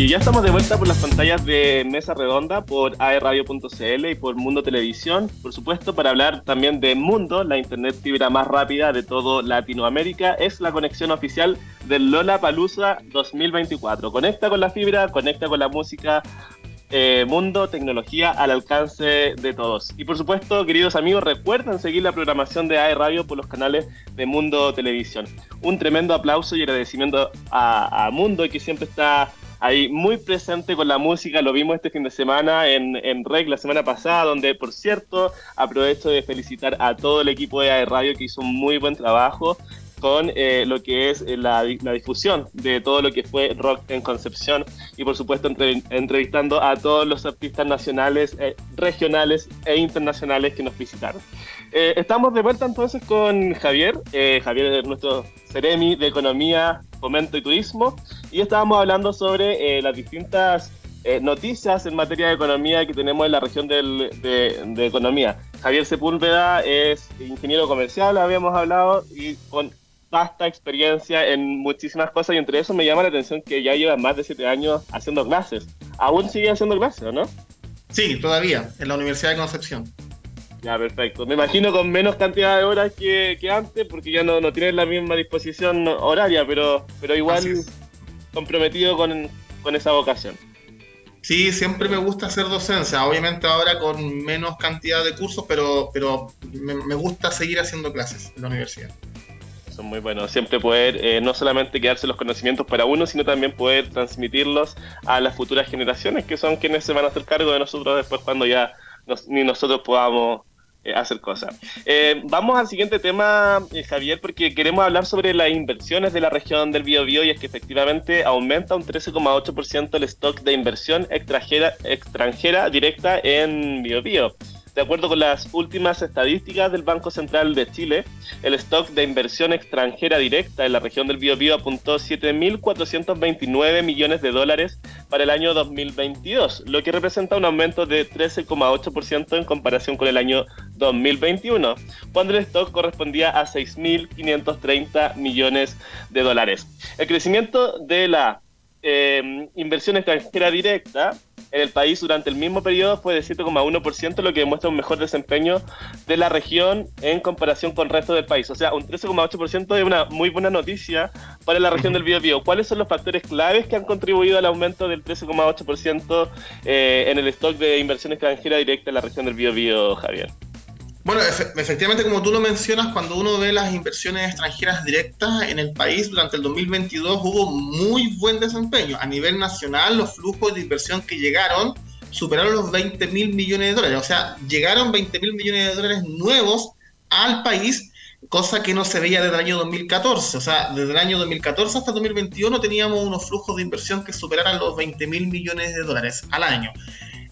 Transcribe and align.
Y 0.00 0.08
ya 0.08 0.16
estamos 0.16 0.42
de 0.42 0.50
vuelta 0.50 0.78
por 0.78 0.88
las 0.88 0.96
pantallas 0.96 1.44
de 1.44 1.86
Mesa 1.86 2.14
Redonda, 2.14 2.64
por 2.64 2.94
aerradio.cl 2.98 4.06
y 4.06 4.14
por 4.14 4.34
Mundo 4.34 4.62
Televisión, 4.62 5.30
por 5.42 5.52
supuesto, 5.52 5.94
para 5.94 6.08
hablar 6.08 6.40
también 6.42 6.80
de 6.80 6.94
Mundo, 6.94 7.44
la 7.44 7.58
internet 7.58 7.94
fibra 8.02 8.30
más 8.30 8.46
rápida 8.46 8.94
de 8.94 9.02
todo 9.02 9.42
Latinoamérica. 9.42 10.32
Es 10.32 10.58
la 10.62 10.72
conexión 10.72 11.10
oficial 11.10 11.58
del 11.84 12.10
Lola 12.10 12.40
Palusa 12.40 12.96
2024. 13.12 14.10
Conecta 14.10 14.48
con 14.48 14.60
la 14.60 14.70
fibra, 14.70 15.08
conecta 15.08 15.48
con 15.48 15.58
la 15.58 15.68
música, 15.68 16.22
eh, 16.88 17.26
mundo, 17.28 17.68
tecnología 17.68 18.30
al 18.30 18.52
alcance 18.52 19.34
de 19.36 19.52
todos. 19.52 19.92
Y 19.98 20.06
por 20.06 20.16
supuesto, 20.16 20.64
queridos 20.64 20.96
amigos, 20.96 21.24
recuerden 21.24 21.78
seguir 21.78 22.04
la 22.04 22.12
programación 22.12 22.68
de 22.68 22.78
AE 22.78 22.94
Radio 22.94 23.26
por 23.26 23.36
los 23.36 23.48
canales 23.48 23.86
de 24.14 24.24
Mundo 24.24 24.72
Televisión. 24.72 25.26
Un 25.60 25.78
tremendo 25.78 26.14
aplauso 26.14 26.56
y 26.56 26.62
agradecimiento 26.62 27.30
a 27.50 28.08
Mundo, 28.10 28.48
que 28.48 28.60
siempre 28.60 28.86
está 28.86 29.30
ahí 29.60 29.88
muy 29.88 30.16
presente 30.16 30.74
con 30.74 30.88
la 30.88 30.98
música. 30.98 31.42
Lo 31.42 31.52
vimos 31.52 31.76
este 31.76 31.90
fin 31.90 32.02
de 32.02 32.10
semana 32.10 32.68
en, 32.68 32.96
en 32.96 33.24
REC 33.24 33.48
la 33.48 33.56
semana 33.56 33.84
pasada, 33.84 34.24
donde, 34.24 34.54
por 34.54 34.72
cierto, 34.72 35.32
aprovecho 35.56 36.10
de 36.10 36.22
felicitar 36.22 36.76
a 36.80 36.96
todo 36.96 37.20
el 37.20 37.28
equipo 37.28 37.60
de 37.60 37.70
AE 37.70 37.84
Radio 37.84 38.14
que 38.14 38.24
hizo 38.24 38.40
un 38.40 38.54
muy 38.54 38.78
buen 38.78 38.96
trabajo 38.96 39.56
con 40.00 40.32
eh, 40.34 40.64
lo 40.66 40.82
que 40.82 41.10
es 41.10 41.22
eh, 41.22 41.36
la, 41.36 41.62
difusión 41.62 42.48
de 42.52 42.80
todo 42.80 43.02
lo 43.02 43.12
que 43.12 43.22
fue 43.22 43.54
rock 43.56 43.82
en 43.88 44.00
Concepción 44.00 44.64
y 44.96 45.04
por 45.04 45.16
supuesto 45.16 45.48
entrevistando 45.90 46.62
a 46.62 46.74
todos 46.76 47.06
los 47.06 47.26
artistas 47.26 47.66
nacionales, 47.66 48.36
eh, 48.40 48.56
regionales 48.76 49.48
e 49.66 49.76
internacionales 49.76 50.54
que 50.54 50.62
nos 50.62 50.76
visitaron. 50.76 51.20
estamos 51.72 52.34
de 52.34 52.42
vuelta 52.42 52.64
entonces 52.64 53.04
con 53.04 53.54
Javier, 53.54 53.94
Javier 54.42 54.66
es 54.72 54.84
nuestro 54.84 55.24
Ceremi 55.52 55.94
de 55.94 56.08
Economía, 56.08 56.80
Fomento 56.98 57.36
y 57.36 57.42
Turismo 57.42 57.94
y 58.30 58.40
estábamos 58.40 58.78
hablando 58.78 59.12
sobre 59.12 59.80
las 59.82 59.94
distintas 59.94 60.72
noticias 61.22 61.86
en 61.86 61.96
materia 61.96 62.28
de 62.28 62.34
economía 62.34 62.86
que 62.86 62.92
tenemos 62.92 63.24
en 63.24 63.32
la 63.32 63.40
región 63.40 63.66
de, 63.66 63.82
de, 64.66 64.86
economía. 64.86 65.38
Javier 65.62 65.86
Sepúlveda 65.86 66.60
es 66.60 67.08
ingeniero 67.18 67.66
comercial, 67.66 68.18
habíamos 68.18 68.54
hablado, 68.54 69.04
y 69.10 69.34
con 69.48 69.72
vasta 70.10 70.46
experiencia 70.46 71.26
en 71.26 71.60
muchísimas 71.60 72.10
cosas 72.10 72.34
y 72.34 72.38
entre 72.38 72.58
eso 72.58 72.74
me 72.74 72.84
llama 72.84 73.02
la 73.02 73.08
atención 73.08 73.40
que 73.42 73.62
ya 73.62 73.74
lleva 73.74 73.96
más 73.96 74.16
de 74.16 74.24
siete 74.24 74.46
años 74.46 74.82
haciendo 74.92 75.26
clases. 75.26 75.66
¿Aún 75.98 76.28
sigue 76.28 76.50
haciendo 76.50 76.76
clases, 76.76 77.12
no? 77.12 77.22
Sí, 77.90 78.20
todavía, 78.20 78.70
en 78.78 78.88
la 78.88 78.96
Universidad 78.96 79.30
de 79.30 79.36
Concepción. 79.36 79.92
Ya, 80.62 80.76
perfecto. 80.78 81.24
Me 81.24 81.34
imagino 81.34 81.72
con 81.72 81.90
menos 81.90 82.16
cantidad 82.16 82.58
de 82.58 82.64
horas 82.64 82.92
que, 82.92 83.38
antes, 83.50 83.86
porque 83.86 84.12
ya 84.12 84.22
no, 84.22 84.40
no 84.40 84.52
tienes 84.52 84.74
la 84.74 84.84
misma 84.84 85.16
disposición 85.16 85.88
horaria, 85.88 86.46
pero, 86.46 86.86
pero 87.00 87.16
igual 87.16 87.42
comprometido 88.32 88.96
con, 88.96 89.28
con 89.62 89.76
esa 89.76 89.92
vocación. 89.92 90.36
Sí, 91.22 91.52
siempre 91.52 91.88
me 91.88 91.98
gusta 91.98 92.26
hacer 92.26 92.48
docencia, 92.48 93.04
obviamente 93.04 93.46
ahora 93.46 93.78
con 93.78 94.24
menos 94.24 94.56
cantidad 94.56 95.04
de 95.04 95.14
cursos, 95.14 95.44
pero, 95.46 95.90
pero 95.92 96.32
me 96.52 96.94
gusta 96.94 97.30
seguir 97.30 97.60
haciendo 97.60 97.92
clases 97.92 98.32
en 98.36 98.42
la 98.42 98.48
universidad 98.48 98.90
muy 99.82 100.00
buenos. 100.00 100.30
Siempre 100.30 100.60
poder 100.60 101.04
eh, 101.04 101.20
no 101.20 101.34
solamente 101.34 101.80
quedarse 101.80 102.06
los 102.06 102.16
conocimientos 102.16 102.66
para 102.66 102.84
uno, 102.84 103.06
sino 103.06 103.24
también 103.24 103.52
poder 103.52 103.88
transmitirlos 103.90 104.76
a 105.06 105.20
las 105.20 105.34
futuras 105.34 105.68
generaciones, 105.68 106.24
que 106.24 106.36
son 106.36 106.56
quienes 106.56 106.84
se 106.84 106.92
van 106.92 107.04
a 107.04 107.08
hacer 107.08 107.24
cargo 107.24 107.52
de 107.52 107.58
nosotros 107.58 107.96
después 107.96 108.20
cuando 108.22 108.46
ya 108.46 108.74
ni 109.28 109.44
nosotros 109.44 109.80
podamos 109.84 110.42
eh, 110.84 110.94
hacer 110.94 111.20
cosas. 111.20 111.58
Eh, 111.84 112.22
vamos 112.24 112.58
al 112.58 112.66
siguiente 112.66 112.98
tema, 112.98 113.60
Javier, 113.88 114.20
porque 114.20 114.54
queremos 114.54 114.84
hablar 114.84 115.04
sobre 115.04 115.34
las 115.34 115.50
inversiones 115.50 116.12
de 116.12 116.20
la 116.20 116.30
región 116.30 116.72
del 116.72 116.82
Biobío 116.82 117.22
y 117.22 117.30
es 117.30 117.38
que 117.38 117.46
efectivamente 117.46 118.24
aumenta 118.24 118.74
un 118.74 118.84
13,8% 118.84 119.96
el 119.96 120.04
stock 120.04 120.40
de 120.40 120.52
inversión 120.52 121.06
extranjera, 121.10 121.74
extranjera 121.84 122.70
directa 122.70 123.20
en 123.22 123.82
Biobío. 123.82 124.34
De 124.74 124.82
acuerdo 124.82 125.08
con 125.08 125.18
las 125.18 125.48
últimas 125.52 126.00
estadísticas 126.00 126.70
del 126.70 126.82
Banco 126.82 127.10
Central 127.10 127.54
de 127.54 127.70
Chile, 127.70 128.04
el 128.42 128.54
stock 128.54 128.88
de 128.90 129.02
inversión 129.02 129.52
extranjera 129.52 130.18
directa 130.18 130.64
en 130.64 130.72
la 130.72 130.78
región 130.78 131.08
del 131.08 131.18
Biobío 131.18 131.56
apuntó 131.56 131.96
7.429 131.96 133.82
millones 133.82 134.22
de 134.22 134.30
dólares 134.30 134.78
para 135.08 135.24
el 135.24 135.30
año 135.30 135.54
2022, 135.54 136.64
lo 136.66 136.82
que 136.84 136.92
representa 136.92 137.36
un 137.36 137.44
aumento 137.44 137.84
de 137.84 138.08
13,8% 138.08 139.36
en 139.36 139.44
comparación 139.44 139.96
con 139.96 140.06
el 140.06 140.16
año 140.16 140.46
2021, 140.80 141.76
cuando 142.12 142.36
el 142.36 142.40
stock 142.40 142.72
correspondía 142.72 143.30
a 143.30 143.46
6.530 143.46 145.14
millones 145.14 145.76
de 146.10 146.22
dólares. 146.22 146.66
El 146.98 147.06
crecimiento 147.06 147.78
de 147.78 148.08
la 148.08 148.40
eh, 148.82 149.48
inversión 149.54 149.96
extranjera 149.96 150.50
directa 150.50 151.12
en 151.52 151.60
el 151.60 151.70
país 151.70 152.00
durante 152.00 152.30
el 152.30 152.36
mismo 152.36 152.62
periodo 152.62 152.96
fue 152.96 153.14
de 153.14 153.20
7,1%, 153.20 154.22
lo 154.22 154.32
que 154.32 154.40
demuestra 154.40 154.70
un 154.70 154.76
mejor 154.76 154.98
desempeño 154.98 155.60
de 156.06 156.16
la 156.16 156.28
región 156.28 156.86
en 157.02 157.20
comparación 157.20 157.72
con 157.72 157.88
el 157.88 157.92
resto 157.92 158.14
del 158.14 158.24
país. 158.24 158.48
O 158.50 158.54
sea, 158.54 158.72
un 158.72 158.86
13,8% 158.86 159.76
es 159.76 159.84
una 159.84 160.04
muy 160.06 160.30
buena 160.30 160.50
noticia 160.50 161.10
para 161.44 161.58
la 161.58 161.70
región 161.70 161.92
del 161.92 162.04
Biobío. 162.04 162.42
¿Cuáles 162.42 162.68
son 162.68 162.78
los 162.78 162.88
factores 162.88 163.22
claves 163.22 163.66
que 163.66 163.76
han 163.76 163.84
contribuido 163.84 164.38
al 164.38 164.46
aumento 164.46 164.88
del 164.88 165.04
13,8% 165.04 166.28
eh, 166.64 167.06
en 167.08 167.18
el 167.18 167.28
stock 167.28 167.56
de 167.56 167.78
inversión 167.78 168.12
extranjera 168.12 168.58
directa 168.58 168.90
en 168.90 168.94
la 168.94 169.00
región 169.00 169.26
del 169.26 169.34
Biobío, 169.34 169.96
Javier? 169.96 170.30
Bueno, 171.02 171.22
efectivamente, 171.22 172.04
como 172.04 172.22
tú 172.22 172.30
lo 172.30 172.40
mencionas, 172.40 172.92
cuando 172.92 173.16
uno 173.16 173.38
ve 173.38 173.52
las 173.52 173.72
inversiones 173.72 174.28
extranjeras 174.28 174.84
directas 174.84 175.44
en 175.48 175.58
el 175.58 175.72
país 175.72 176.10
durante 176.10 176.36
el 176.36 176.42
2022 176.42 177.20
hubo 177.22 177.50
muy 177.50 178.16
buen 178.18 178.38
desempeño. 178.38 178.98
A 179.00 179.06
nivel 179.06 179.38
nacional, 179.38 179.96
los 179.96 180.16
flujos 180.16 180.54
de 180.54 180.60
inversión 180.60 181.00
que 181.00 181.18
llegaron 181.18 181.74
superaron 182.10 182.54
los 182.54 182.70
20 182.70 183.06
mil 183.08 183.34
millones 183.34 183.68
de 183.68 183.74
dólares. 183.74 183.98
O 183.98 184.04
sea, 184.04 184.36
llegaron 184.46 184.92
20 184.92 185.20
mil 185.20 185.32
millones 185.34 185.68
de 185.68 185.74
dólares 185.74 186.02
nuevos 186.06 186.72
al 187.08 187.42
país, 187.42 187.92
cosa 188.28 188.62
que 188.62 188.74
no 188.74 188.84
se 188.84 189.00
veía 189.00 189.22
desde 189.22 189.34
el 189.34 189.40
año 189.40 189.56
2014. 189.56 190.36
O 190.36 190.40
sea, 190.40 190.70
desde 190.74 190.90
el 190.90 190.98
año 190.98 191.18
2014 191.18 191.78
hasta 191.78 191.92
el 191.92 191.94
2021 191.94 192.60
teníamos 192.60 193.00
unos 193.06 193.26
flujos 193.26 193.56
de 193.56 193.62
inversión 193.62 194.04
que 194.04 194.12
superaran 194.12 194.58
los 194.58 194.76
20 194.76 195.06
mil 195.06 195.28
millones 195.28 195.74
de 195.74 195.82
dólares 195.82 196.24
al 196.30 196.42
año. 196.42 196.72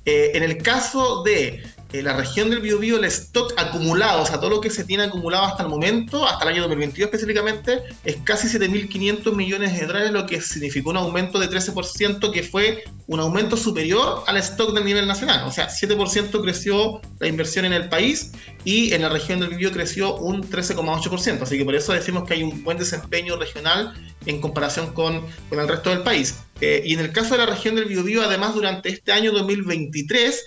Eh, 0.06 0.30
en 0.34 0.42
el 0.42 0.56
caso 0.62 1.22
de 1.22 1.62
eh, 1.92 2.02
la 2.02 2.14
región 2.14 2.50
del 2.50 2.60
Biobío, 2.60 2.98
el 2.98 3.04
stock 3.04 3.54
acumulado, 3.56 4.22
o 4.22 4.26
sea, 4.26 4.38
todo 4.38 4.50
lo 4.50 4.60
que 4.60 4.68
se 4.68 4.84
tiene 4.84 5.04
acumulado 5.04 5.46
hasta 5.46 5.62
el 5.62 5.70
momento, 5.70 6.26
hasta 6.26 6.44
el 6.44 6.50
año 6.54 6.62
2022 6.62 7.06
específicamente, 7.06 7.82
es 8.04 8.16
casi 8.24 8.46
7.500 8.46 9.34
millones 9.34 9.78
de 9.78 9.86
dólares, 9.86 10.10
lo 10.12 10.26
que 10.26 10.40
significó 10.40 10.90
un 10.90 10.98
aumento 10.98 11.38
de 11.38 11.48
13%, 11.48 12.30
que 12.30 12.42
fue 12.42 12.84
un 13.06 13.20
aumento 13.20 13.56
superior 13.56 14.22
al 14.26 14.36
stock 14.36 14.74
del 14.74 14.84
nivel 14.84 15.06
nacional. 15.06 15.46
O 15.46 15.50
sea, 15.50 15.68
7% 15.68 16.42
creció 16.42 17.00
la 17.20 17.26
inversión 17.26 17.64
en 17.64 17.72
el 17.72 17.88
país 17.88 18.32
y 18.64 18.92
en 18.92 19.00
la 19.00 19.08
región 19.08 19.40
del 19.40 19.48
Biobío 19.48 19.72
creció 19.72 20.16
un 20.16 20.42
13,8%. 20.42 21.40
Así 21.40 21.56
que 21.56 21.64
por 21.64 21.74
eso 21.74 21.94
decimos 21.94 22.24
que 22.24 22.34
hay 22.34 22.42
un 22.42 22.62
buen 22.64 22.76
desempeño 22.76 23.36
regional 23.36 23.94
en 24.28 24.40
comparación 24.40 24.92
con, 24.92 25.22
con 25.48 25.58
el 25.58 25.66
resto 25.66 25.90
del 25.90 26.02
país. 26.02 26.36
Eh, 26.60 26.82
y 26.84 26.94
en 26.94 27.00
el 27.00 27.12
caso 27.12 27.34
de 27.34 27.38
la 27.38 27.46
región 27.46 27.74
del 27.74 27.86
Biobío, 27.86 28.22
además, 28.22 28.54
durante 28.54 28.90
este 28.90 29.10
año 29.10 29.32
2023, 29.32 30.44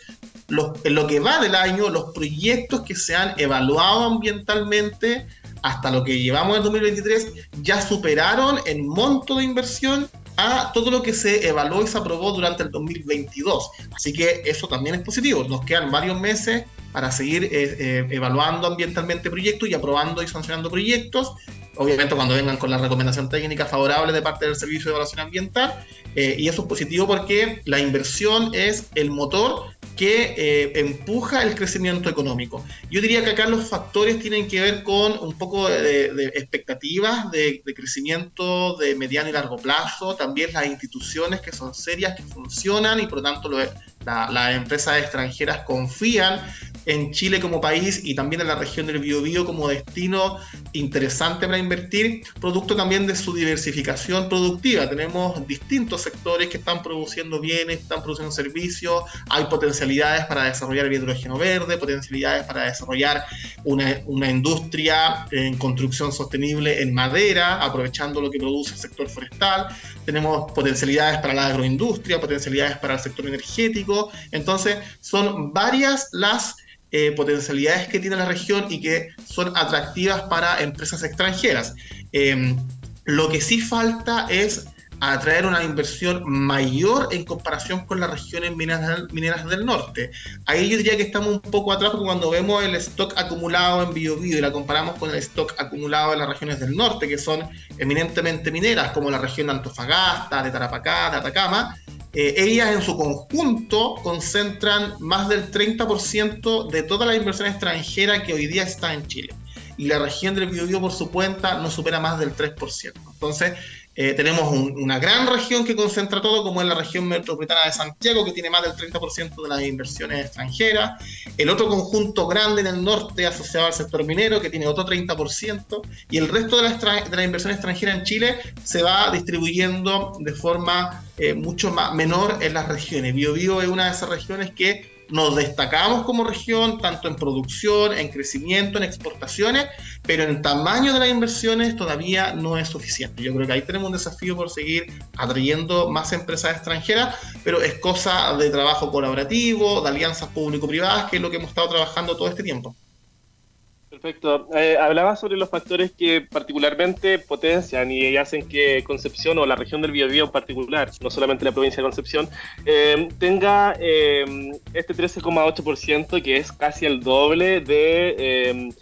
en 0.84 0.96
lo 0.96 1.08
que 1.08 1.20
va 1.20 1.40
del 1.40 1.56
año, 1.56 1.90
los 1.90 2.14
proyectos 2.14 2.82
que 2.82 2.96
se 2.96 3.16
han 3.16 3.34
evaluado 3.40 4.04
ambientalmente 4.04 5.28
hasta 5.64 5.92
lo 5.92 6.04
que 6.04 6.20
llevamos 6.20 6.58
en 6.58 6.64
2023 6.64 7.34
ya 7.62 7.82
superaron 7.82 8.60
en 8.66 8.88
monto 8.88 9.38
de 9.38 9.44
inversión 9.44 10.10
a 10.38 10.72
todo 10.74 10.90
lo 10.90 11.04
que 11.04 11.14
se 11.14 11.48
evaluó 11.48 11.84
y 11.84 11.88
se 11.88 11.98
aprobó 11.98 12.32
durante 12.32 12.64
el 12.64 12.72
2022. 12.72 13.70
Así 13.96 14.14
que 14.14 14.42
eso 14.46 14.68
también 14.68 14.96
es 14.96 15.02
positivo. 15.02 15.44
Nos 15.44 15.64
quedan 15.66 15.92
varios 15.92 16.20
meses 16.20 16.66
para 16.92 17.12
seguir 17.12 17.46
eh, 17.46 17.50
eh, 17.52 18.08
evaluando 18.10 18.68
ambientalmente 18.68 19.30
proyectos 19.30 19.70
y 19.70 19.74
aprobando 19.74 20.22
y 20.24 20.28
sancionando 20.28 20.70
proyectos. 20.70 21.34
Obviamente 21.76 22.16
cuando 22.16 22.36
vengan 22.36 22.58
con 22.58 22.70
la 22.70 22.78
recomendación 22.78 23.30
técnica 23.30 23.66
favorable 23.66 24.12
de 24.12 24.22
parte 24.22 24.46
del 24.46 24.56
Servicio 24.56 24.86
de 24.86 24.92
Evaluación 24.92 25.22
Ambiental. 25.22 25.74
Eh, 26.16 26.36
y 26.38 26.50
eso 26.50 26.64
es 26.64 26.68
positivo 26.68 27.08
porque 27.08 27.62
la 27.66 27.80
inversión 27.80 28.54
es 28.54 28.90
el 28.96 29.10
motor 29.12 29.72
que 29.96 30.34
eh, 30.38 30.80
empuja 30.80 31.44
el 31.44 31.56
crecimiento 31.56 32.10
económico. 32.10 32.66
Yo 32.90 33.02
diría 33.02 33.24
que 33.24 33.32
acá 33.32 33.48
los 33.48 33.70
factores 33.70 34.20
tienen 34.20 34.48
que 34.48 34.60
ver 34.60 34.84
con 34.84 35.18
un 35.20 35.38
poco 35.38 35.70
de, 35.70 36.32
expectativas 36.34 37.30
de, 37.32 37.62
crecimiento 37.76 38.76
de 38.78 38.96
mediano 38.96 39.30
y 39.30 39.32
largo 39.32 39.58
plazo, 39.58 40.16
también 40.16 40.54
las 40.54 40.66
instituciones 40.66 41.42
que 41.42 41.52
son 41.52 41.74
serias, 41.74 42.16
que 42.16 42.24
funcionan 42.24 43.00
y 43.00 43.08
por 43.08 43.20
lo 43.20 43.24
tanto 43.24 43.50
las 43.50 44.56
empresas 44.56 44.98
extranjeras 44.98 45.60
confían 45.66 46.42
en 46.86 47.12
Chile 47.12 47.40
como 47.40 47.62
país 47.62 48.02
y 48.04 48.16
también 48.16 48.42
en 48.42 48.48
la 48.48 48.56
región 48.56 48.88
del 48.88 49.00
Biobío 49.00 49.46
como 49.46 49.68
destino 49.68 50.38
interesante 50.74 51.46
para 51.46 51.58
invertir, 51.58 52.24
producto 52.40 52.76
también 52.76 53.08
de 53.08 53.16
su 53.16 53.34
diversificación 53.34 54.30
productiva. 54.30 54.90
Tenemos 54.90 55.46
distintos 55.48 56.02
sectores 56.02 56.50
que 56.50 56.58
están 56.58 56.82
produciendo 56.82 57.40
bienes, 57.40 57.82
están 57.82 58.02
produciendo 58.02 58.32
servicios, 58.32 59.04
hay 59.30 59.46
potencialidades 59.46 60.26
para 60.26 60.46
desarrollar 60.46 60.86
el 60.88 60.94
hidrógeno 60.94 61.38
verde, 61.38 61.78
potencialidades 61.78 62.46
para 62.46 62.66
desarrollar 62.66 63.26
una, 63.64 64.02
una 64.06 64.30
industria 64.30 65.28
en 65.32 65.58
construcción 65.58 66.12
sostenible 66.12 66.82
en 66.82 66.94
madera, 66.94 67.62
aprovechando 67.62 68.22
lo 68.22 68.30
que 68.30 68.40
produce 68.40 68.74
el 68.74 68.80
sector 68.80 69.10
forestal. 69.10 69.68
Tenemos 70.06 70.52
potencialidades 70.52 71.20
para 71.20 71.34
la 71.34 71.48
agroindustria, 71.48 72.20
potencialidades 72.20 72.78
para 72.78 72.96
el 72.96 73.00
sector 73.00 73.28
energético. 73.28 74.12
Entonces, 74.32 74.78
son 75.00 75.54
varias 75.54 76.10
las 76.12 76.56
eh, 76.92 77.14
potencialidades 77.14 77.88
que 77.88 78.00
tiene 78.00 78.16
la 78.18 78.26
región 78.26 78.66
y 78.70 78.82
que 78.82 79.10
son 79.26 79.56
atractivas 79.56 80.24
para 80.24 80.62
empresas 80.62 81.04
extranjeras. 81.04 81.74
Em, 82.12 82.58
lo 83.06 83.30
que 83.30 83.40
sí 83.42 83.62
falta 83.62 84.28
es 84.30 84.68
atraer 85.02 85.48
una 85.48 85.64
inversión 85.64 86.24
mayor 86.26 87.10
en 87.12 87.26
comparación 87.26 87.86
con 87.86 88.00
las 88.00 88.12
regiones 88.12 88.56
mineras, 88.56 89.12
mineras 89.12 89.50
del 89.50 89.66
norte. 89.66 90.12
Ahí 90.46 90.70
yo 90.70 90.78
diría 90.78 90.96
que 90.96 91.04
estamos 91.04 91.30
un 91.30 91.42
poco 91.42 91.74
atrás 91.74 91.90
porque 91.92 92.06
cuando 92.06 92.30
vemos 92.30 92.64
el 92.64 92.76
stock 92.76 93.18
acumulado 93.18 93.82
en 93.84 93.94
Biobío 93.96 94.38
y 94.38 94.42
la 94.42 94.52
comparamos 94.52 94.96
con 95.00 95.10
el 95.10 95.16
stock 95.16 95.56
acumulado 95.58 96.14
en 96.14 96.20
las 96.20 96.30
regiones 96.30 96.60
del 96.60 96.76
norte, 96.76 97.08
que 97.08 97.18
son 97.18 97.50
eminentemente 97.80 98.52
mineras, 98.52 98.92
como 98.92 99.10
la 99.10 99.18
región 99.18 99.48
de 99.48 99.54
Antofagasta, 99.54 100.44
de 100.44 100.52
Tarapacá, 100.52 101.10
de 101.10 101.18
Atacama, 101.18 101.76
eh, 102.14 102.36
ellas 102.38 102.76
en 102.76 102.82
su 102.82 102.98
conjunto 102.98 103.96
concentran 104.04 104.96
más 105.00 105.30
del 105.30 105.50
30% 105.50 106.70
de 106.70 106.84
toda 106.84 107.06
la 107.06 107.16
inversión 107.16 107.48
extranjera 107.48 108.24
que 108.24 108.34
hoy 108.34 108.48
día 108.48 108.64
está 108.64 108.94
en 108.94 109.08
Chile. 109.08 109.34
Y 109.78 109.88
la 109.88 109.98
región 109.98 110.36
del 110.36 110.50
Biobío 110.50 110.82
por 110.82 110.92
su 110.92 111.10
cuenta 111.10 111.60
no 111.60 111.72
supera 111.72 112.00
más 112.00 112.20
del 112.20 112.36
3%. 112.36 112.94
Entonces, 113.14 113.54
eh, 113.94 114.14
tenemos 114.14 114.54
una 114.54 115.00
gran 115.00 115.28
región 115.28 115.66
que 115.66 115.76
concentra 115.76 116.22
todo, 116.22 116.44
como 116.44 116.62
es 116.62 116.68
la 116.68 116.76
región 116.76 117.06
metropolitana 117.08 117.66
de 117.66 117.74
Santiago, 117.74 118.24
que 118.24 118.32
tiene 118.32 118.50
más 118.50 118.62
del 118.62 118.72
30% 118.72 119.44
de 119.44 119.50
las 119.50 119.62
inversiones 119.62 120.26
extranjeras. 120.26 121.04
El 121.38 121.50
otro 121.50 121.68
conjunto 121.68 122.26
grande 122.26 122.62
en 122.62 122.68
el 122.68 122.84
norte, 122.84 123.28
asociado 123.28 123.68
al 123.68 123.74
sector 123.74 124.06
minero, 124.06 124.40
que 124.40 124.50
tiene 124.50 124.66
otro 124.66 124.86
30%. 124.86 125.82
Y 126.10 126.18
el 126.18 126.30
resto 126.30 126.62
de 126.62 126.70
la, 126.70 127.04
de 127.04 127.16
la 127.18 127.24
inversión 127.24 127.52
extranjera 127.52 127.94
en 127.94 128.04
Chile 128.04 128.38
se 128.64 128.82
va 128.82 129.12
distribuyendo 129.12 130.14
de 130.20 130.32
forma 130.32 131.04
eh, 131.18 131.34
mucho 131.34 131.72
más, 131.72 131.94
menor 131.94 132.38
en 132.42 132.54
las 132.54 132.70
regiones. 132.70 133.14
Biobío 133.14 133.62
es 133.62 133.68
una 133.68 133.86
de 133.86 133.92
esas 133.92 134.08
regiones 134.08 134.52
que 134.52 134.90
nos 135.12 135.36
destacamos 135.36 136.04
como 136.04 136.24
región, 136.24 136.80
tanto 136.80 137.08
en 137.08 137.16
producción, 137.16 137.98
en 137.98 138.10
crecimiento, 138.10 138.78
en 138.78 138.86
exportaciones, 138.86 139.68
pero 140.04 140.24
en 140.24 140.42
tamaño 140.42 140.94
de 140.94 141.00
las 141.00 141.10
inversiones 141.10 141.76
todavía 141.76 142.34
no 142.34 142.58
es 142.58 142.70
suficiente. 142.70 143.24
Yo 143.24 143.34
creo 143.34 143.48
que 143.48 143.54
ahí 143.54 143.62
tenemos 143.62 143.88
un 143.88 143.94
desafío 143.94 144.36
por 144.36 144.50
seguir 144.50 144.92
atrayendo 145.18 145.90
más 145.90 146.12
empresas 146.14 146.56
extranjeras, 146.56 147.16
pero 147.44 147.62
es 147.62 147.76
cosa 147.76 148.36
de 148.38 148.50
trabajo 148.50 148.92
colaborativo, 148.92 149.82
de 149.82 149.90
alianzas 149.90 150.30
público-privadas, 150.30 151.10
que 151.10 151.18
es 151.18 151.22
lo 151.22 151.30
que 151.30 151.38
hemos 151.38 151.50
estado 151.50 151.70
trabajando 151.70 152.18
todo 152.18 152.28
este 152.28 152.44
tiempo. 152.44 152.76
Perfecto. 153.92 154.48
Eh, 154.56 154.78
hablaba 154.80 155.18
sobre 155.18 155.36
los 155.36 155.50
factores 155.50 155.92
que 155.92 156.22
particularmente 156.22 157.20
potencian 157.20 157.92
y 157.92 158.16
hacen 158.16 158.48
que 158.48 158.86
Concepción 158.86 159.38
o 159.38 159.46
la 159.46 159.58
región 159.58 159.82
del 159.82 159.92
Biobío 159.92 160.24
en 160.24 160.32
particular, 160.32 160.90
no 161.02 161.10
solamente 161.12 161.44
la 161.44 161.52
provincia 161.52 161.84
de 161.84 161.84
Concepción, 161.84 162.30
eh, 162.66 163.10
tenga 163.20 163.76
eh, 163.80 164.54
este 164.74 164.96
13,8% 164.96 166.24
que 166.24 166.38
es 166.38 166.54
casi 166.54 166.86
el 166.86 167.04
doble 167.04 167.60
de, 167.60 168.74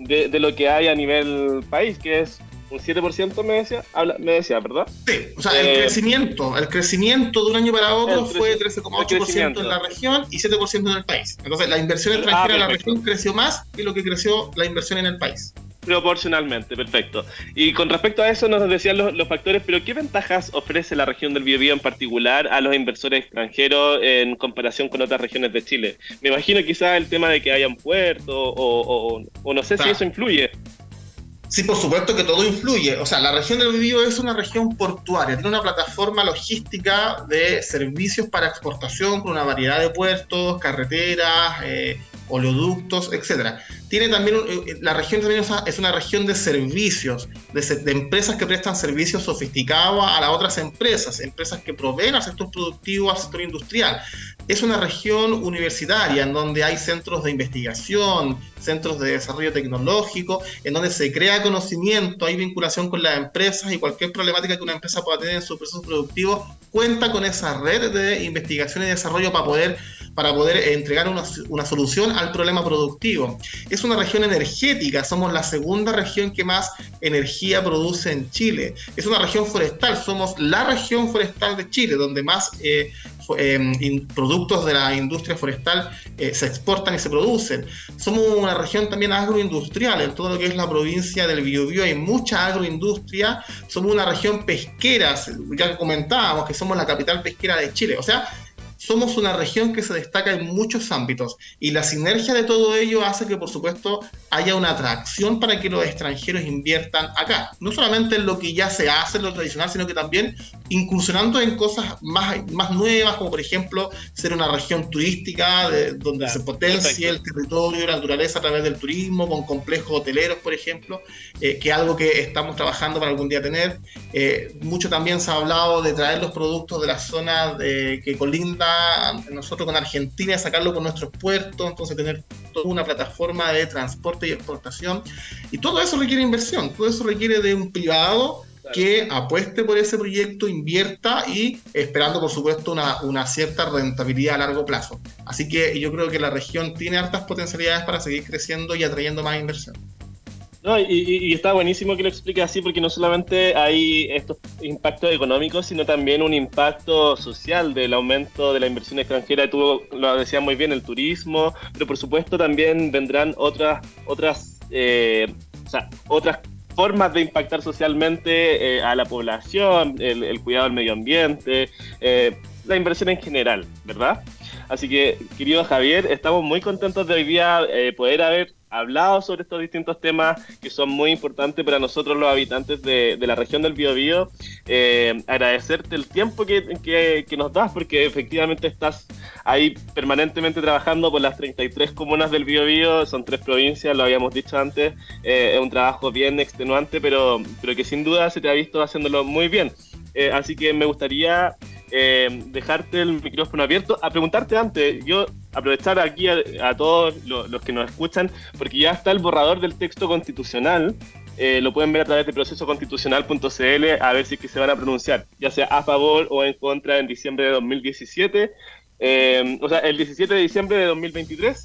de, 0.00 0.28
de, 0.28 0.40
lo 0.40 0.54
que 0.54 0.68
hay 0.68 0.88
a 0.88 0.94
nivel 0.94 1.64
país, 1.70 1.98
que 1.98 2.20
es 2.20 2.40
un 2.70 2.78
7% 2.78 3.44
me 3.44 3.54
decía, 3.54 3.84
habla, 3.92 4.16
me 4.18 4.32
decía, 4.32 4.60
¿verdad? 4.60 4.86
Sí, 5.06 5.26
o 5.36 5.42
sea, 5.42 5.60
el 5.60 5.66
eh, 5.66 5.74
crecimiento, 5.80 6.56
el 6.56 6.68
crecimiento 6.68 7.44
de 7.44 7.50
un 7.50 7.56
año 7.56 7.72
para 7.72 7.94
otro 7.94 8.26
fue 8.26 8.56
13,8% 8.58 9.60
en 9.60 9.68
la 9.68 9.80
región 9.80 10.26
y 10.30 10.38
7% 10.38 10.78
en 10.78 10.96
el 10.96 11.04
país. 11.04 11.36
Entonces, 11.42 11.68
la 11.68 11.78
inversión 11.78 12.14
extranjera 12.14 12.54
en 12.54 12.60
la 12.60 12.68
región 12.68 13.02
creció 13.02 13.34
más 13.34 13.64
que 13.74 13.82
lo 13.82 13.92
que 13.92 14.04
creció 14.04 14.50
la 14.54 14.66
inversión 14.66 14.98
en 15.00 15.06
el 15.06 15.18
país. 15.18 15.52
Proporcionalmente, 15.80 16.76
perfecto. 16.76 17.24
Y 17.54 17.72
con 17.72 17.88
respecto 17.88 18.22
a 18.22 18.28
eso 18.28 18.48
nos 18.48 18.68
decían 18.68 18.98
los, 18.98 19.14
los, 19.14 19.26
factores, 19.26 19.62
pero 19.64 19.82
¿qué 19.82 19.94
ventajas 19.94 20.50
ofrece 20.52 20.94
la 20.94 21.06
región 21.06 21.32
del 21.32 21.42
Biobío 21.42 21.72
en 21.72 21.80
particular 21.80 22.48
a 22.48 22.60
los 22.60 22.74
inversores 22.74 23.24
extranjeros 23.24 23.98
en 24.02 24.36
comparación 24.36 24.90
con 24.90 25.00
otras 25.00 25.20
regiones 25.20 25.52
de 25.52 25.64
Chile? 25.64 25.98
Me 26.20 26.28
imagino 26.28 26.62
quizás 26.62 26.96
el 26.98 27.08
tema 27.08 27.30
de 27.30 27.40
que 27.40 27.52
hayan 27.52 27.76
puertos 27.76 28.28
o, 28.28 28.54
o, 28.56 29.24
o, 29.42 29.54
no 29.54 29.62
sé 29.62 29.78
si 29.78 29.88
eso 29.88 30.04
influye. 30.04 30.50
Sí, 31.48 31.64
por 31.64 31.76
supuesto 31.76 32.14
que 32.14 32.22
todo 32.22 32.44
influye. 32.44 32.96
O 32.98 33.06
sea, 33.06 33.18
la 33.18 33.32
región 33.32 33.58
del 33.58 33.72
Biobío 33.72 34.02
es 34.06 34.18
una 34.18 34.34
región 34.34 34.76
portuaria, 34.76 35.34
tiene 35.34 35.48
una 35.48 35.62
plataforma 35.62 36.22
logística 36.22 37.24
de 37.26 37.62
servicios 37.62 38.28
para 38.28 38.46
exportación 38.46 39.22
con 39.22 39.32
una 39.32 39.42
variedad 39.42 39.80
de 39.80 39.90
puertos, 39.90 40.60
carreteras, 40.60 41.56
eh, 41.64 41.98
oleoductos, 42.30 43.12
etcétera. 43.12 43.64
Tiene 43.88 44.08
también, 44.08 44.36
eh, 44.48 44.78
la 44.80 44.94
región 44.94 45.20
también 45.20 45.44
es 45.66 45.78
una 45.78 45.92
región 45.92 46.26
de 46.26 46.34
servicios, 46.34 47.28
de, 47.52 47.90
empresas 47.90 48.36
que 48.36 48.46
prestan 48.46 48.76
servicios 48.76 49.24
sofisticados 49.24 50.04
a 50.04 50.20
las 50.20 50.30
otras 50.30 50.58
empresas, 50.58 51.20
empresas 51.20 51.60
que 51.62 51.74
proveen 51.74 52.14
al 52.14 52.22
sector 52.22 52.50
productivo, 52.50 53.10
al 53.10 53.18
sector 53.18 53.42
industrial. 53.42 54.00
Es 54.48 54.62
una 54.62 54.78
región 54.78 55.32
universitaria 55.32 56.22
en 56.22 56.32
donde 56.32 56.64
hay 56.64 56.76
centros 56.76 57.24
de 57.24 57.30
investigación, 57.30 58.38
centros 58.60 58.98
de 58.98 59.12
desarrollo 59.12 59.52
tecnológico, 59.52 60.42
en 60.64 60.72
donde 60.72 60.90
se 60.90 61.12
crea 61.12 61.42
conocimiento, 61.42 62.26
hay 62.26 62.36
vinculación 62.36 62.90
con 62.90 63.02
las 63.02 63.16
empresas 63.16 63.72
y 63.72 63.78
cualquier 63.78 64.12
problemática 64.12 64.56
que 64.56 64.62
una 64.62 64.72
empresa 64.72 65.02
pueda 65.02 65.18
tener 65.18 65.36
en 65.36 65.42
su 65.42 65.56
proceso 65.56 65.82
productivo 65.82 66.56
cuenta 66.70 67.10
con 67.10 67.24
esa 67.24 67.60
red 67.60 67.92
de 67.92 68.24
investigación 68.24 68.84
y 68.84 68.88
desarrollo 68.88 69.32
para 69.32 69.44
poder 69.44 69.78
para 70.14 70.34
poder 70.34 70.56
entregar 70.74 71.08
una, 71.08 71.22
una, 71.48 71.64
solución 71.64 72.12
al 72.12 72.32
problema 72.32 72.64
productivo. 72.64 73.38
Es 73.68 73.84
una 73.84 73.96
región 73.96 74.24
energética, 74.24 75.04
somos 75.04 75.32
la 75.32 75.42
segunda 75.42 75.92
región 75.92 76.32
que 76.32 76.44
más 76.44 76.70
energía 77.00 77.62
produce 77.62 78.12
en 78.12 78.30
Chile. 78.30 78.74
Es 78.96 79.06
una 79.06 79.18
región 79.18 79.46
forestal, 79.46 79.96
somos 79.96 80.38
la 80.38 80.64
región 80.64 81.10
forestal 81.10 81.56
de 81.56 81.70
Chile, 81.70 81.94
donde 81.94 82.22
más 82.22 82.50
eh, 82.60 82.92
eh, 83.38 84.06
productos 84.14 84.66
de 84.66 84.74
la 84.74 84.94
industria 84.94 85.36
forestal 85.36 85.90
eh, 86.18 86.34
se 86.34 86.46
exportan 86.46 86.94
y 86.94 86.98
se 86.98 87.10
producen. 87.10 87.66
Somos 87.96 88.26
una 88.36 88.54
región 88.54 88.88
también 88.88 89.12
agroindustrial, 89.12 90.00
en 90.00 90.14
todo 90.14 90.30
lo 90.30 90.38
que 90.38 90.46
es 90.46 90.56
la 90.56 90.68
provincia 90.68 91.26
del 91.26 91.42
Biobío 91.42 91.84
hay 91.84 91.94
mucha 91.94 92.46
agroindustria. 92.46 93.44
Somos 93.68 93.92
una 93.92 94.04
región 94.04 94.44
pesquera, 94.44 95.14
ya 95.56 95.76
comentábamos 95.76 96.46
que 96.46 96.54
somos 96.54 96.76
la 96.76 96.86
capital 96.86 97.22
pesquera 97.22 97.56
de 97.56 97.72
Chile. 97.72 97.96
O 97.98 98.02
sea, 98.02 98.28
somos 98.80 99.18
una 99.18 99.36
región 99.36 99.74
que 99.74 99.82
se 99.82 99.92
destaca 99.92 100.32
en 100.32 100.46
muchos 100.46 100.90
ámbitos 100.90 101.36
y 101.58 101.70
la 101.72 101.82
sinergia 101.82 102.32
de 102.32 102.44
todo 102.44 102.74
ello 102.74 103.04
hace 103.04 103.26
que, 103.26 103.36
por 103.36 103.50
supuesto, 103.50 104.00
haya 104.30 104.54
una 104.54 104.70
atracción 104.70 105.38
para 105.38 105.60
que 105.60 105.68
los 105.68 105.84
extranjeros 105.84 106.44
inviertan 106.44 107.10
acá. 107.18 107.50
No 107.60 107.72
solamente 107.72 108.16
en 108.16 108.24
lo 108.24 108.38
que 108.38 108.54
ya 108.54 108.70
se 108.70 108.88
hace, 108.88 109.18
en 109.18 109.24
lo 109.24 109.34
tradicional, 109.34 109.68
sino 109.68 109.86
que 109.86 109.92
también 109.92 110.34
incursionando 110.70 111.42
en 111.42 111.58
cosas 111.58 111.96
más, 112.00 112.50
más 112.52 112.70
nuevas, 112.70 113.16
como 113.16 113.30
por 113.30 113.40
ejemplo 113.40 113.90
ser 114.14 114.32
una 114.32 114.50
región 114.50 114.88
turística 114.88 115.68
donde 115.98 116.30
se 116.30 116.40
potencie 116.40 117.06
el 117.06 117.22
territorio 117.22 117.84
y 117.84 117.86
la 117.86 117.96
naturaleza 117.96 118.38
a 118.38 118.42
través 118.42 118.62
del 118.62 118.76
turismo, 118.76 119.28
con 119.28 119.44
complejos 119.44 120.00
hoteleros, 120.00 120.38
por 120.38 120.54
ejemplo, 120.54 121.02
eh, 121.42 121.58
que 121.58 121.68
es 121.68 121.74
algo 121.74 121.96
que 121.96 122.22
estamos 122.22 122.56
trabajando 122.56 122.98
para 122.98 123.10
algún 123.10 123.28
día 123.28 123.42
tener. 123.42 123.78
Eh, 124.14 124.56
mucho 124.62 124.88
también 124.88 125.20
se 125.20 125.30
ha 125.30 125.34
hablado 125.34 125.82
de 125.82 125.92
traer 125.92 126.22
los 126.22 126.30
productos 126.30 126.80
de 126.80 126.86
la 126.86 126.98
zona 126.98 127.52
de, 127.54 128.00
que 128.02 128.16
colinda 128.16 128.69
nosotros 129.30 129.66
con 129.66 129.76
Argentina, 129.76 130.36
sacarlo 130.38 130.72
con 130.74 130.82
nuestros 130.82 131.10
puertos, 131.10 131.68
entonces 131.68 131.96
tener 131.96 132.24
toda 132.52 132.66
una 132.66 132.84
plataforma 132.84 133.52
de 133.52 133.66
transporte 133.66 134.28
y 134.28 134.32
exportación. 134.32 135.02
Y 135.50 135.58
todo 135.58 135.80
eso 135.80 135.98
requiere 135.98 136.22
inversión, 136.22 136.70
todo 136.70 136.88
eso 136.88 137.04
requiere 137.04 137.40
de 137.40 137.54
un 137.54 137.72
privado 137.72 138.44
que 138.72 139.08
apueste 139.10 139.64
por 139.64 139.78
ese 139.78 139.98
proyecto, 139.98 140.46
invierta 140.46 141.24
y 141.26 141.60
esperando, 141.74 142.20
por 142.20 142.30
supuesto, 142.30 142.72
una, 142.72 143.02
una, 143.02 143.26
cierta 143.26 143.68
rentabilidad 143.68 144.36
a 144.36 144.38
largo 144.46 144.64
plazo. 144.64 145.00
Así 145.24 145.48
que 145.48 145.78
yo 145.80 145.90
creo 145.92 146.08
que 146.08 146.18
la 146.18 146.30
región 146.30 146.74
tiene 146.74 146.98
hartas 146.98 147.22
potencialidades 147.22 147.84
para 147.84 148.00
seguir 148.00 148.24
creciendo 148.24 148.74
y 148.74 148.84
atrayendo 148.84 149.22
más 149.22 149.40
inversión. 149.40 149.76
No, 150.62 150.78
y, 150.78 151.32
está 151.32 151.54
buenísimo 151.54 151.96
que 151.96 152.02
lo 152.02 152.10
explique 152.10 152.42
así 152.42 152.60
porque 152.60 152.82
no 152.82 152.90
solamente 152.90 153.56
hay 153.56 154.08
estos 154.10 154.36
impactos 154.60 155.10
económicos, 155.10 155.64
sino 155.64 155.86
también 155.86 156.20
un 156.20 156.34
impacto 156.34 157.16
social 157.16 157.72
del 157.72 157.94
aumento 157.94 158.52
de 158.52 158.60
la 158.60 158.66
inversión 158.66 158.98
extranjera. 158.98 159.48
Tú 159.48 159.82
lo 159.90 160.16
decías 160.16 160.42
muy 160.42 160.56
bien, 160.56 160.72
el 160.72 160.82
turismo, 160.82 161.54
pero 161.72 161.86
por 161.86 161.96
supuesto 161.96 162.36
también 162.36 162.90
vendrán 162.92 163.34
otras, 163.38 163.86
otras, 164.04 164.60
eh, 164.70 165.32
otras 166.08 166.40
formas 166.76 167.14
de 167.14 167.22
impactar 167.22 167.62
socialmente 167.62 168.76
eh, 168.76 168.82
a 168.82 168.94
la 168.94 169.06
población, 169.06 169.96
el, 169.98 170.40
cuidado 170.42 170.64
del 170.64 170.74
medio 170.74 170.92
ambiente, 170.92 171.70
eh, 172.02 172.36
la 172.66 172.76
inversión 172.76 173.08
en 173.08 173.16
general, 173.16 173.64
¿verdad? 173.86 174.22
Así 174.68 174.90
que, 174.90 175.16
querido 175.38 175.64
Javier, 175.64 176.06
estamos 176.10 176.44
muy 176.44 176.60
contentos 176.60 177.06
de 177.06 177.14
hoy 177.14 177.24
día 177.24 177.66
poder 177.96 178.22
haber 178.22 178.59
hablado 178.70 179.20
sobre 179.20 179.42
estos 179.42 179.60
distintos 179.60 180.00
temas 180.00 180.40
que 180.60 180.70
son 180.70 180.88
muy 180.88 181.10
importantes 181.10 181.64
para 181.64 181.78
nosotros 181.78 182.16
los 182.16 182.28
habitantes 182.30 182.80
de, 182.82 183.18
la 183.20 183.34
región 183.34 183.62
del 183.62 183.74
Biobío. 183.74 184.30
Eh, 184.66 185.22
agradecerte 185.26 185.96
el 185.96 186.06
tiempo 186.06 186.46
que, 186.46 186.62
que, 186.82 187.36
nos 187.36 187.52
das 187.52 187.72
porque 187.72 188.06
efectivamente 188.06 188.66
estás 188.66 189.06
ahí 189.44 189.74
permanentemente 189.94 190.60
trabajando 190.60 191.10
por 191.10 191.20
las 191.20 191.36
33 191.36 191.92
comunas 191.92 192.30
del 192.30 192.44
Biobío, 192.44 193.06
son 193.06 193.24
tres 193.24 193.40
provincias, 193.40 193.96
lo 193.96 194.04
habíamos 194.04 194.32
dicho 194.32 194.58
antes, 194.58 194.94
eh, 195.22 195.52
es 195.54 195.60
un 195.60 195.70
trabajo 195.70 196.12
bien 196.12 196.40
extenuante, 196.40 197.00
pero, 197.00 197.42
pero 197.60 197.74
que 197.74 197.84
sin 197.84 198.04
duda 198.04 198.30
se 198.30 198.40
te 198.40 198.48
ha 198.48 198.52
visto 198.52 198.82
haciéndolo 198.82 199.24
muy 199.24 199.48
bien. 199.48 199.72
Eh, 200.14 200.30
así 200.32 200.56
que 200.56 200.72
me 200.72 200.84
gustaría 200.84 201.56
eh, 201.90 202.28
dejarte 202.46 203.02
el 203.02 203.22
micrófono 203.22 203.62
abierto 203.62 203.98
a 204.02 204.10
preguntarte 204.10 204.56
antes, 204.56 205.04
yo 205.04 205.26
aprovechar 205.52 205.98
aquí 205.98 206.28
a, 206.28 206.76
todos 206.76 207.14
los, 207.24 207.62
que 207.62 207.72
nos 207.72 207.90
escuchan, 207.90 208.30
porque 208.58 208.78
ya 208.78 208.92
está 208.92 209.10
el 209.10 209.18
borrador 209.18 209.60
del 209.60 209.74
texto 209.74 210.08
constitucional, 210.08 210.94
eh, 211.36 211.60
lo 211.62 211.72
pueden 211.72 211.92
ver 211.92 212.02
a 212.02 212.04
través 212.04 212.26
de 212.26 212.32
procesoconstitucional.cl 212.32 213.84
a 214.00 214.12
ver 214.12 214.26
si 214.26 214.34
es 214.34 214.40
que 214.40 214.48
se 214.48 214.60
van 214.60 214.70
a 214.70 214.76
pronunciar, 214.76 215.26
ya 215.38 215.50
sea 215.50 215.66
a 215.66 215.82
favor 215.82 216.26
o 216.30 216.44
en 216.44 216.54
contra 216.54 216.98
en 216.98 217.06
diciembre 217.06 217.46
de 217.46 217.52
2017, 217.52 218.52
o 219.60 219.68
sea, 219.68 219.78
el 219.78 219.96
17 219.96 220.34
de 220.34 220.40
diciembre 220.40 220.76
de 220.76 220.84
2023 220.86 221.64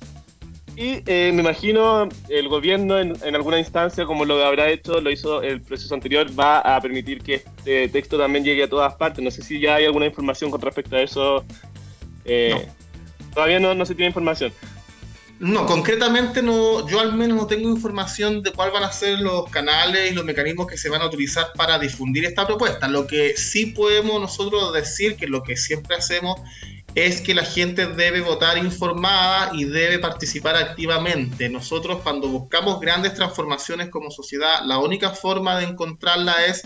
y 0.78 1.02
eh, 1.06 1.32
me 1.34 1.42
imagino 1.42 2.10
el 2.28 2.50
gobierno 2.50 3.00
en, 3.00 3.16
alguna 3.34 3.60
instancia, 3.60 4.06
como 4.06 4.26
lo 4.26 4.44
habrá 4.44 4.70
hecho, 4.70 5.00
lo 5.00 5.10
hizo 5.10 5.42
el 5.42 5.62
proceso 5.62 5.94
anterior, 5.94 6.28
va 6.38 6.60
a 6.60 6.82
permitir 6.82 7.22
que 7.22 7.36
este 7.36 7.88
texto 7.88 8.18
también 8.18 8.44
llegue 8.44 8.64
a 8.64 8.70
todas 8.70 8.94
partes. 8.96 9.24
No 9.24 9.32
sé 9.32 9.42
si 9.42 9.60
ya 9.62 9.76
hay 9.76 9.86
alguna 9.86 10.06
información 10.06 10.52
con 10.52 10.60
respecto 10.60 10.98
a 10.98 11.02
eso. 11.02 11.46
Eh, 12.26 12.68
todavía 13.36 13.60
no, 13.60 13.76
no 13.76 13.86
se 13.86 13.94
tiene 13.94 14.08
información. 14.08 14.52
No, 15.38 15.66
concretamente 15.66 16.42
no, 16.42 16.88
yo 16.88 17.02
al 17.02 17.14
menos 17.14 17.38
no 17.38 17.46
tengo 17.46 17.70
información 17.70 18.42
de 18.42 18.54
cuáles 18.54 18.74
van 18.74 18.84
a 18.84 18.92
ser 18.92 19.20
los 19.20 19.50
canales 19.50 20.12
y 20.12 20.16
los 20.16 20.24
mecanismos 20.24 20.66
que 20.66 20.78
se 20.78 20.90
van 20.90 21.02
a 21.02 21.08
utilizar 21.08 21.48
para 21.58 21.78
difundir 21.78 22.24
esta 22.24 22.48
propuesta. 22.48 22.88
Lo 22.88 23.06
que 23.06 23.36
sí 23.36 23.68
podemos 23.68 24.22
nosotros 24.22 24.74
decir, 24.74 25.18
que 25.18 25.28
lo 25.28 25.44
que 25.44 25.58
siempre 25.58 25.98
hacemos 25.98 26.40
es 26.96 27.20
que 27.20 27.36
la 27.36 27.44
gente 27.44 27.88
debe 27.88 28.22
votar 28.22 28.58
informada 28.58 29.52
y 29.54 29.66
debe 29.66 30.00
participar 30.00 30.56
activamente. 30.56 31.50
Nosotros 31.50 32.00
cuando 32.02 32.30
buscamos 32.30 32.80
grandes 32.80 33.14
transformaciones 33.14 33.90
como 33.90 34.12
sociedad, 34.12 34.62
la 34.64 34.80
única 34.80 35.10
forma 35.10 35.60
de 35.60 35.66
encontrarla 35.66 36.46
es 36.46 36.66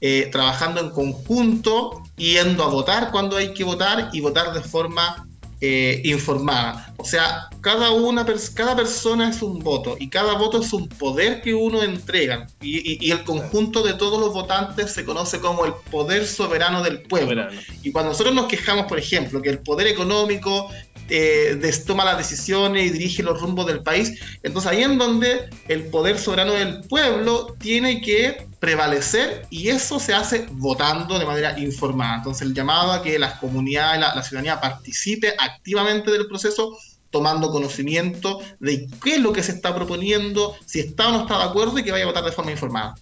eh, 0.00 0.28
trabajando 0.32 0.80
en 0.80 0.90
conjunto, 0.90 2.02
yendo 2.16 2.64
a 2.64 2.68
votar 2.68 3.12
cuando 3.12 3.36
hay 3.36 3.54
que 3.54 3.62
votar 3.62 4.10
y 4.12 4.20
votar 4.20 4.52
de 4.52 4.60
forma 4.60 5.28
eh, 5.64 6.00
informada. 6.02 6.92
O 6.96 7.04
sea, 7.04 7.48
cada, 7.60 7.92
una, 7.92 8.26
cada 8.52 8.74
persona 8.74 9.30
es 9.30 9.42
un 9.42 9.60
voto 9.60 9.96
y 9.96 10.08
cada 10.08 10.34
voto 10.34 10.60
es 10.60 10.72
un 10.72 10.88
poder 10.88 11.40
que 11.40 11.54
uno 11.54 11.84
entrega. 11.84 12.48
Y, 12.60 13.08
el 13.12 13.22
conjunto 13.22 13.84
de 13.84 13.94
todos 13.94 14.18
los 14.18 14.32
votantes 14.32 14.90
se 14.90 15.04
conoce 15.04 15.38
como 15.38 15.64
el 15.64 15.74
poder 15.88 16.26
soberano 16.26 16.82
del 16.82 17.02
pueblo. 17.02 17.46
Y 17.80 17.92
cuando 17.92 18.10
nosotros 18.10 18.34
nos 18.34 18.46
quejamos, 18.46 18.86
por 18.86 18.98
ejemplo, 18.98 19.40
que 19.40 19.50
el 19.50 19.60
poder 19.60 19.86
económico 19.86 20.68
eh, 21.14 21.72
toma 21.86 22.06
las 22.06 22.16
decisiones 22.16 22.86
y 22.86 22.90
dirige 22.90 23.22
los 23.22 23.38
rumbos 23.38 23.66
del 23.66 23.82
país, 23.82 24.18
entonces 24.42 24.70
ahí 24.70 24.82
en 24.82 24.96
donde 24.96 25.50
el 25.68 25.84
poder 25.84 26.18
soberano 26.18 26.52
del 26.52 26.80
pueblo 26.80 27.54
tiene 27.58 28.00
que 28.00 28.46
prevalecer 28.58 29.46
y 29.50 29.68
eso 29.68 30.00
se 30.00 30.14
hace 30.14 30.46
votando 30.52 31.18
de 31.18 31.26
manera 31.26 31.58
informada. 31.58 32.16
Entonces 32.16 32.46
el 32.46 32.54
llamado 32.54 32.92
a 32.92 33.02
que 33.02 33.18
las 33.18 33.34
comunidades, 33.34 34.00
la, 34.00 34.14
la 34.14 34.22
ciudadanía 34.22 34.58
participe 34.58 35.34
activamente 35.38 36.10
del 36.10 36.26
proceso 36.26 36.78
tomando 37.10 37.50
conocimiento 37.50 38.40
de 38.58 38.88
qué 39.04 39.16
es 39.16 39.20
lo 39.20 39.34
que 39.34 39.42
se 39.42 39.52
está 39.52 39.74
proponiendo, 39.74 40.56
si 40.64 40.80
está 40.80 41.08
o 41.08 41.12
no 41.12 41.20
está 41.22 41.36
de 41.38 41.44
acuerdo 41.44 41.78
y 41.78 41.84
que 41.84 41.92
vaya 41.92 42.04
a 42.04 42.08
votar 42.08 42.24
de 42.24 42.32
forma 42.32 42.52
informada. 42.52 42.94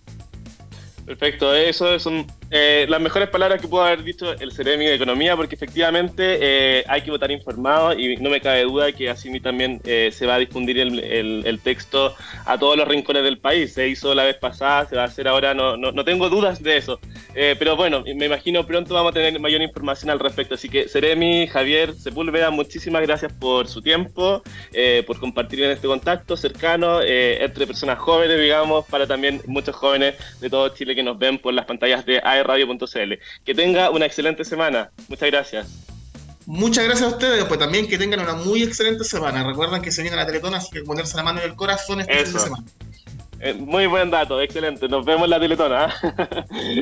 Perfecto, 1.11 1.53
eso 1.53 1.99
son 1.99 2.25
eh, 2.53 2.87
las 2.89 3.01
mejores 3.01 3.29
palabras 3.29 3.61
que 3.61 3.67
pudo 3.67 3.83
haber 3.83 4.05
dicho 4.05 4.33
el 4.33 4.53
Ceremi 4.53 4.85
de 4.87 4.95
Economía, 4.95 5.35
porque 5.35 5.57
efectivamente 5.57 6.39
eh, 6.41 6.85
hay 6.87 7.03
que 7.03 7.11
votar 7.11 7.33
informado 7.33 7.99
y 7.99 8.17
no 8.19 8.31
me 8.31 8.41
cabe 8.41 8.63
duda 8.63 8.93
que 8.93 9.11
así 9.11 9.41
también 9.41 9.81
eh, 9.85 10.11
se 10.13 10.25
va 10.25 10.37
a 10.37 10.39
difundir 10.39 10.79
el, 10.79 11.61
texto 11.65 12.15
a 12.47 12.57
todos 12.59 12.77
los 12.77 12.87
rincones 12.87 13.25
del 13.25 13.39
país. 13.39 13.73
Se 13.73 13.89
hizo 13.89 14.15
la 14.15 14.23
vez 14.23 14.37
pasada, 14.37 14.89
se 14.89 14.95
va 14.95 15.03
a 15.03 15.07
hacer 15.07 15.27
ahora, 15.27 15.53
no, 15.53 15.77
no, 15.77 16.05
tengo 16.05 16.29
dudas 16.29 16.63
de 16.63 16.77
eso. 16.77 17.01
pero 17.35 17.75
bueno, 17.75 18.05
me 18.15 18.27
imagino 18.27 18.65
pronto 18.65 18.95
vamos 18.95 19.11
a 19.11 19.15
tener 19.15 19.39
mayor 19.41 19.63
información 19.63 20.11
al 20.11 20.21
respecto. 20.21 20.55
Así 20.55 20.69
que 20.69 20.89
Ceremi, 20.89 21.49
Javier, 21.49 21.95
Sepúlveda, 21.95 22.51
muchísimas 22.51 23.03
gracias 23.03 23.33
por 23.33 23.67
su 23.67 23.83
tiempo, 23.83 24.45
por 25.09 25.19
compartir 25.19 25.65
en 25.65 25.73
este 25.73 25.89
contacto 25.89 26.37
cercano 26.37 27.03
entre 27.03 27.67
personas 27.67 27.99
jóvenes, 27.99 28.41
digamos, 28.41 28.87
para 28.87 29.09
también 29.09 29.43
muchos 29.47 29.75
jóvenes 29.75 30.15
de 30.41 30.49
todo 30.49 30.69
Chile 30.71 30.95
que 30.95 31.00
nos 31.03 31.19
ven 31.19 31.39
por 31.39 31.55
las 31.55 31.67
pantallas 31.67 32.05
de 32.07 32.21
radio.cl. 32.21 33.15
Que 33.45 33.55
tenga 33.55 33.91
una 33.91 34.07
excelente 34.07 34.45
semana. 34.45 34.91
Muchas 35.09 35.31
gracias. 35.31 35.69
Muchas 36.47 36.85
gracias 36.85 37.11
a 37.11 37.13
ustedes, 37.13 37.45
pues 37.45 37.61
también 37.61 37.87
que 37.87 37.97
tengan 37.99 38.21
una 38.21 38.35
muy 38.35 38.63
excelente 38.63 39.05
semana. 39.05 39.45
Recuerden 39.45 39.83
que 39.83 39.93
se 39.93 40.03
viene 40.03 40.17
la 40.17 40.27
Teletona, 40.27 40.57
así 40.57 40.71
que 40.71 40.83
ponerse 40.83 41.17
la 41.17 41.23
mano 41.23 41.41
en 41.41 41.51
el 41.51 41.55
corazón 41.55 42.01
este 42.01 42.25
fin 42.25 42.33
de 42.33 42.41
semana. 42.41 42.65
Eh, 43.41 43.55
muy 43.55 43.87
buen 43.87 44.11
dato, 44.11 44.41
excelente. 44.41 44.89
Nos 44.89 45.05
vemos 45.05 45.25
en 45.25 45.31
la 45.31 45.41
Teletona. 45.41 45.95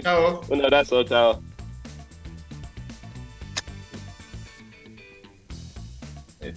Chao. 0.03 0.41
Un 0.49 0.65
abrazo, 0.65 1.05
chao. 1.05 1.41